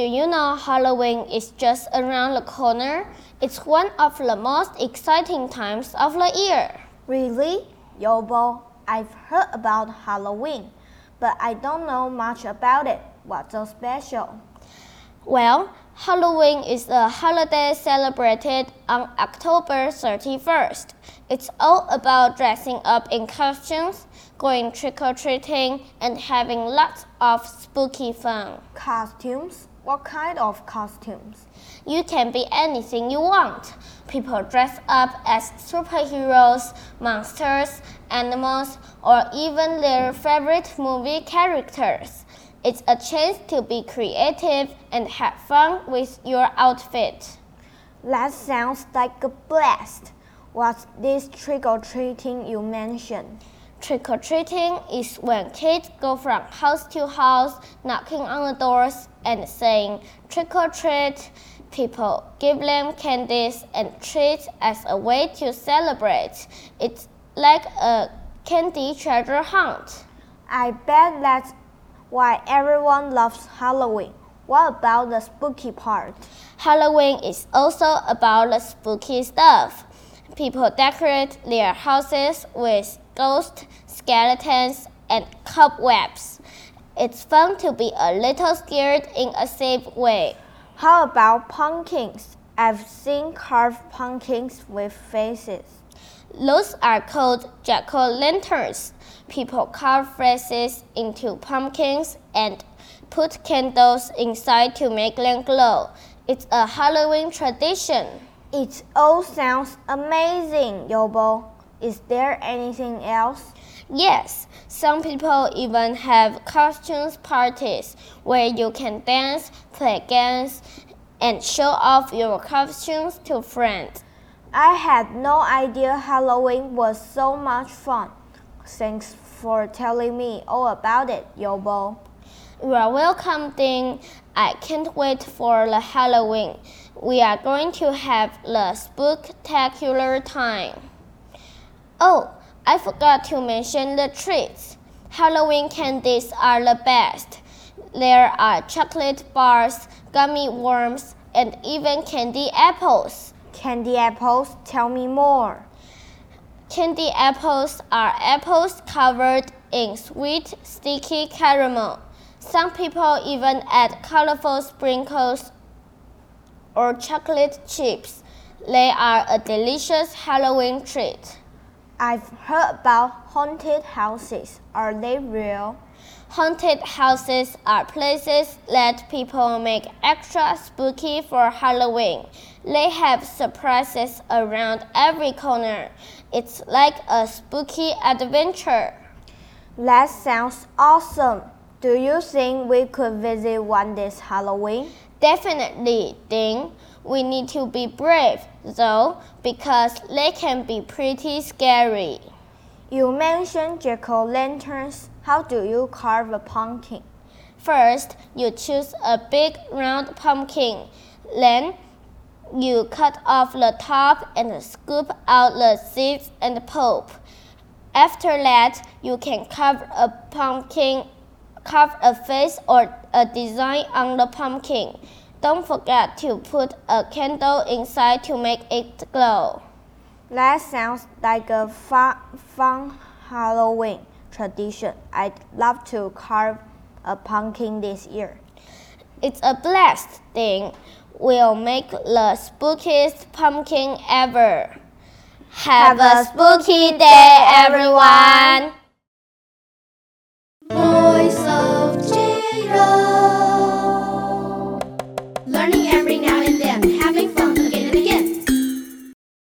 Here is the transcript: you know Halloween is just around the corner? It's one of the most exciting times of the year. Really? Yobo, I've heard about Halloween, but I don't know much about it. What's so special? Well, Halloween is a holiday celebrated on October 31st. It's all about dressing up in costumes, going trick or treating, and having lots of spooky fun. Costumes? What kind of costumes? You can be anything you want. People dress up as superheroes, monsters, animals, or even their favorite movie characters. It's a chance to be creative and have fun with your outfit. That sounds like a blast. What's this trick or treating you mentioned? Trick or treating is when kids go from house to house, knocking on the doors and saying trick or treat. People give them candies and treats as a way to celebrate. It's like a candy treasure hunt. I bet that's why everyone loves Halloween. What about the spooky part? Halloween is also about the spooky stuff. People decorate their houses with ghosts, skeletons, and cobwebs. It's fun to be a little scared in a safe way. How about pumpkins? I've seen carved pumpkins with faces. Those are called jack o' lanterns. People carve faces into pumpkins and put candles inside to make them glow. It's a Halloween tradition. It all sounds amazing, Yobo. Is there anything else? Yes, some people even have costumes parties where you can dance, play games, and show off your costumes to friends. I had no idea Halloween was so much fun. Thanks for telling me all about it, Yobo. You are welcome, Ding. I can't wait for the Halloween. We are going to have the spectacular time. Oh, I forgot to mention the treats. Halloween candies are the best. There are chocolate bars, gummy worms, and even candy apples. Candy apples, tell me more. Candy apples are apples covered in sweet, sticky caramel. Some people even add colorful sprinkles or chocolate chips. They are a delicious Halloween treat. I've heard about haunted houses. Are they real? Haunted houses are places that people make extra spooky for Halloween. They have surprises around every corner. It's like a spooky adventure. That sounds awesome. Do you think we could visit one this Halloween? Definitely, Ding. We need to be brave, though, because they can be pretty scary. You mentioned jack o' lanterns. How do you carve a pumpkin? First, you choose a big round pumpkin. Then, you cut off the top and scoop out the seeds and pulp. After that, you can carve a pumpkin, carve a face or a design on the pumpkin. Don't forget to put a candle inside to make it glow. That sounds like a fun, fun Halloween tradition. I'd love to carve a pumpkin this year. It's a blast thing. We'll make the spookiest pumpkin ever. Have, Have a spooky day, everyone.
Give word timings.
you 0.00 0.26
know 0.26 0.56
Halloween 0.56 1.26
is 1.30 1.50
just 1.58 1.86
around 1.92 2.32
the 2.32 2.40
corner? 2.40 3.06
It's 3.42 3.66
one 3.66 3.90
of 3.98 4.16
the 4.16 4.36
most 4.36 4.70
exciting 4.80 5.50
times 5.50 5.94
of 6.00 6.14
the 6.14 6.32
year. 6.34 6.80
Really? 7.06 7.66
Yobo, 8.00 8.62
I've 8.88 9.12
heard 9.12 9.48
about 9.52 9.92
Halloween, 9.92 10.70
but 11.20 11.36
I 11.38 11.52
don't 11.54 11.86
know 11.86 12.08
much 12.08 12.46
about 12.46 12.86
it. 12.86 13.00
What's 13.24 13.52
so 13.52 13.66
special? 13.66 14.40
Well, 15.26 15.74
Halloween 15.94 16.64
is 16.64 16.88
a 16.88 17.08
holiday 17.08 17.74
celebrated 17.74 18.72
on 18.88 19.10
October 19.18 19.88
31st. 19.88 20.94
It's 21.28 21.50
all 21.60 21.86
about 21.90 22.38
dressing 22.38 22.80
up 22.84 23.08
in 23.12 23.26
costumes, 23.26 24.06
going 24.38 24.72
trick 24.72 25.02
or 25.02 25.12
treating, 25.12 25.82
and 26.00 26.18
having 26.18 26.60
lots 26.60 27.04
of 27.20 27.46
spooky 27.46 28.14
fun. 28.14 28.58
Costumes? 28.74 29.68
What 29.84 30.04
kind 30.04 30.38
of 30.38 30.64
costumes? 30.64 31.48
You 31.84 32.04
can 32.04 32.30
be 32.30 32.46
anything 32.52 33.10
you 33.10 33.18
want. 33.18 33.74
People 34.06 34.40
dress 34.44 34.78
up 34.86 35.10
as 35.26 35.50
superheroes, 35.58 36.72
monsters, 37.00 37.82
animals, 38.08 38.78
or 39.02 39.24
even 39.34 39.80
their 39.80 40.12
favorite 40.12 40.72
movie 40.78 41.22
characters. 41.22 42.24
It's 42.64 42.84
a 42.86 42.94
chance 42.94 43.38
to 43.48 43.60
be 43.60 43.82
creative 43.82 44.72
and 44.92 45.08
have 45.08 45.34
fun 45.48 45.80
with 45.88 46.20
your 46.24 46.48
outfit. 46.56 47.38
That 48.04 48.32
sounds 48.32 48.86
like 48.94 49.24
a 49.24 49.30
blast. 49.30 50.12
What's 50.52 50.86
this 51.00 51.28
trick 51.28 51.66
or 51.66 51.80
treating 51.80 52.46
you 52.46 52.62
mentioned? 52.62 53.42
Trick 53.82 54.08
or 54.10 54.16
treating 54.16 54.78
is 54.92 55.16
when 55.16 55.50
kids 55.50 55.90
go 56.00 56.14
from 56.14 56.42
house 56.42 56.86
to 56.94 57.04
house, 57.04 57.54
knocking 57.82 58.20
on 58.20 58.52
the 58.52 58.58
doors 58.60 59.08
and 59.24 59.48
saying 59.48 60.00
trick 60.28 60.54
or 60.54 60.68
treat. 60.68 61.32
People 61.72 62.24
give 62.38 62.60
them 62.60 62.92
candies 62.92 63.64
and 63.74 63.90
treats 64.00 64.46
as 64.60 64.84
a 64.86 64.96
way 64.96 65.32
to 65.34 65.52
celebrate. 65.52 66.46
It's 66.78 67.08
like 67.34 67.64
a 67.64 68.08
candy 68.44 68.94
treasure 68.94 69.42
hunt. 69.42 70.04
I 70.48 70.70
bet 70.70 71.20
that's 71.20 71.52
why 72.08 72.40
everyone 72.46 73.10
loves 73.10 73.46
Halloween. 73.46 74.12
What 74.46 74.78
about 74.78 75.10
the 75.10 75.18
spooky 75.18 75.72
part? 75.72 76.14
Halloween 76.58 77.18
is 77.24 77.48
also 77.52 77.96
about 78.06 78.50
the 78.50 78.60
spooky 78.60 79.24
stuff. 79.24 79.86
People 80.36 80.70
decorate 80.70 81.36
their 81.46 81.74
houses 81.74 82.46
with 82.54 82.98
ghosts, 83.14 83.66
skeletons, 83.86 84.86
and 85.10 85.26
cobwebs. 85.44 86.40
It's 86.96 87.22
fun 87.22 87.58
to 87.58 87.72
be 87.72 87.92
a 87.94 88.14
little 88.14 88.54
scared 88.54 89.06
in 89.14 89.28
a 89.36 89.46
safe 89.46 89.86
way. 89.94 90.36
How 90.76 91.04
about 91.04 91.50
pumpkins? 91.50 92.36
I've 92.56 92.80
seen 92.86 93.34
carved 93.34 93.90
pumpkins 93.90 94.64
with 94.68 94.92
faces. 94.92 95.64
Those 96.34 96.74
are 96.82 97.02
called 97.02 97.50
jack 97.62 97.92
o' 97.92 98.08
lanterns. 98.08 98.94
People 99.28 99.66
carve 99.66 100.16
faces 100.16 100.82
into 100.96 101.36
pumpkins 101.36 102.16
and 102.34 102.64
put 103.10 103.44
candles 103.44 104.10
inside 104.18 104.74
to 104.76 104.88
make 104.88 105.16
them 105.16 105.42
glow. 105.42 105.90
It's 106.26 106.46
a 106.50 106.66
Halloween 106.66 107.30
tradition. 107.30 108.06
It 108.54 108.82
all 108.94 109.22
sounds 109.22 109.78
amazing, 109.88 110.88
Yobo. 110.88 111.46
Is 111.80 112.00
there 112.08 112.38
anything 112.42 113.02
else? 113.02 113.54
Yes, 113.88 114.46
some 114.68 115.02
people 115.02 115.50
even 115.56 115.94
have 115.94 116.44
costumes 116.44 117.16
parties 117.16 117.96
where 118.24 118.48
you 118.48 118.70
can 118.70 119.02
dance, 119.06 119.50
play 119.72 120.04
games, 120.06 120.60
and 121.18 121.42
show 121.42 121.70
off 121.80 122.12
your 122.12 122.38
costumes 122.38 123.18
to 123.24 123.40
friends. 123.40 124.04
I 124.52 124.74
had 124.74 125.14
no 125.14 125.40
idea 125.40 125.96
Halloween 125.96 126.76
was 126.76 127.00
so 127.00 127.34
much 127.36 127.70
fun. 127.70 128.10
Thanks 128.66 129.14
for 129.14 129.66
telling 129.66 130.18
me 130.18 130.42
all 130.46 130.68
about 130.68 131.08
it, 131.08 131.26
Yobo. 131.38 131.96
You 132.62 132.74
are 132.74 132.92
welcome, 132.92 133.50
Ding. 133.56 133.98
I 134.36 134.52
can't 134.60 134.94
wait 134.94 135.20
for 135.20 135.66
the 135.68 135.80
Halloween. 135.80 136.56
We 136.94 137.20
are 137.20 137.36
going 137.42 137.72
to 137.72 137.92
have 137.92 138.38
the 138.44 138.74
spectacular 138.74 140.20
time. 140.20 140.78
Oh, 142.00 142.30
I 142.64 142.78
forgot 142.78 143.24
to 143.24 143.40
mention 143.40 143.96
the 143.96 144.12
treats. 144.14 144.76
Halloween 145.08 145.70
candies 145.70 146.32
are 146.40 146.62
the 146.62 146.80
best. 146.84 147.40
There 147.98 148.32
are 148.38 148.62
chocolate 148.68 149.24
bars, 149.34 149.88
gummy 150.12 150.48
worms, 150.48 151.16
and 151.34 151.58
even 151.64 152.04
candy 152.04 152.48
apples. 152.54 153.34
Candy 153.52 153.96
apples, 153.96 154.54
tell 154.64 154.88
me 154.88 155.08
more. 155.08 155.66
Candy 156.70 157.10
apples 157.16 157.82
are 157.90 158.14
apples 158.20 158.80
covered 158.86 159.46
in 159.72 159.96
sweet, 159.96 160.54
sticky 160.62 161.26
caramel. 161.26 161.98
Some 162.42 162.72
people 162.72 163.22
even 163.24 163.62
add 163.70 164.02
colorful 164.02 164.60
sprinkles 164.62 165.52
or 166.74 166.92
chocolate 166.92 167.60
chips. 167.68 168.24
They 168.66 168.90
are 168.90 169.24
a 169.30 169.38
delicious 169.38 170.12
Halloween 170.12 170.84
treat. 170.84 171.38
I've 172.00 172.28
heard 172.28 172.80
about 172.80 173.10
haunted 173.26 173.84
houses. 173.84 174.60
Are 174.74 174.92
they 174.92 175.18
real? 175.20 175.78
Haunted 176.30 176.80
houses 176.80 177.56
are 177.64 177.84
places 177.84 178.58
that 178.68 179.08
people 179.08 179.60
make 179.60 179.84
extra 180.02 180.56
spooky 180.56 181.22
for 181.22 181.48
Halloween. 181.48 182.26
They 182.64 182.90
have 182.90 183.22
surprises 183.24 184.20
around 184.30 184.84
every 184.96 185.32
corner. 185.32 185.90
It's 186.32 186.60
like 186.66 186.96
a 187.08 187.28
spooky 187.28 187.92
adventure. 188.04 188.94
That 189.78 190.10
sounds 190.10 190.66
awesome. 190.76 191.42
Do 191.82 191.98
you 191.98 192.20
think 192.20 192.70
we 192.70 192.86
could 192.86 193.14
visit 193.14 193.58
one 193.58 193.96
this 193.96 194.20
Halloween? 194.20 194.92
Definitely, 195.18 196.14
Ding. 196.28 196.70
We 197.02 197.24
need 197.24 197.48
to 197.48 197.66
be 197.66 197.88
brave, 197.88 198.38
though, 198.64 199.16
because 199.42 199.94
they 200.08 200.30
can 200.30 200.62
be 200.62 200.80
pretty 200.80 201.40
scary. 201.40 202.20
You 202.88 203.10
mentioned 203.10 203.80
jack 203.80 204.08
o' 204.08 204.24
lanterns. 204.24 205.10
How 205.22 205.42
do 205.42 205.64
you 205.64 205.88
carve 205.90 206.30
a 206.30 206.38
pumpkin? 206.38 207.02
First, 207.58 208.16
you 208.36 208.52
choose 208.52 208.94
a 209.04 209.18
big 209.18 209.56
round 209.72 210.14
pumpkin. 210.14 210.86
Then, 211.36 211.74
you 212.56 212.84
cut 212.92 213.18
off 213.26 213.54
the 213.54 213.74
top 213.80 214.28
and 214.36 214.62
scoop 214.62 215.10
out 215.26 215.54
the 215.54 215.76
seeds 215.78 216.30
and 216.40 216.64
pulp. 216.64 217.10
After 217.92 218.28
that, 218.28 218.88
you 219.02 219.18
can 219.18 219.46
carve 219.46 219.82
a 219.96 220.10
pumpkin, 220.30 221.06
carve 221.64 221.94
a 222.02 222.14
face 222.14 222.58
or 222.68 222.94
a 223.12 223.26
design 223.26 223.84
on 223.92 224.16
the 224.16 224.26
pumpkin. 224.26 224.98
Don't 225.40 225.66
forget 225.66 226.16
to 226.18 226.38
put 226.38 226.74
a 226.88 227.04
candle 227.10 227.60
inside 227.62 228.22
to 228.24 228.38
make 228.38 228.60
it 228.70 229.04
glow. 229.12 229.62
That 230.30 230.60
sounds 230.60 231.06
like 231.22 231.50
a 231.50 231.68
fun, 231.68 232.16
fun 232.56 232.96
Halloween 233.28 234.00
tradition. 234.30 234.94
I'd 235.12 235.34
love 235.54 235.84
to 235.86 236.10
carve 236.14 236.58
a 237.04 237.16
pumpkin 237.16 237.80
this 237.80 238.06
year. 238.06 238.38
It's 239.20 239.40
a 239.42 239.54
blast 239.54 240.20
thing. 240.32 240.72
We'll 241.18 241.54
make 241.54 241.90
the 241.90 242.38
spookiest 242.38 243.32
pumpkin 243.32 243.98
ever. 244.08 244.74
Have, 245.50 245.98
Have 245.98 246.00
a 246.00 246.24
spooky 246.24 246.96
day, 246.96 247.36
everyone. 247.66 248.72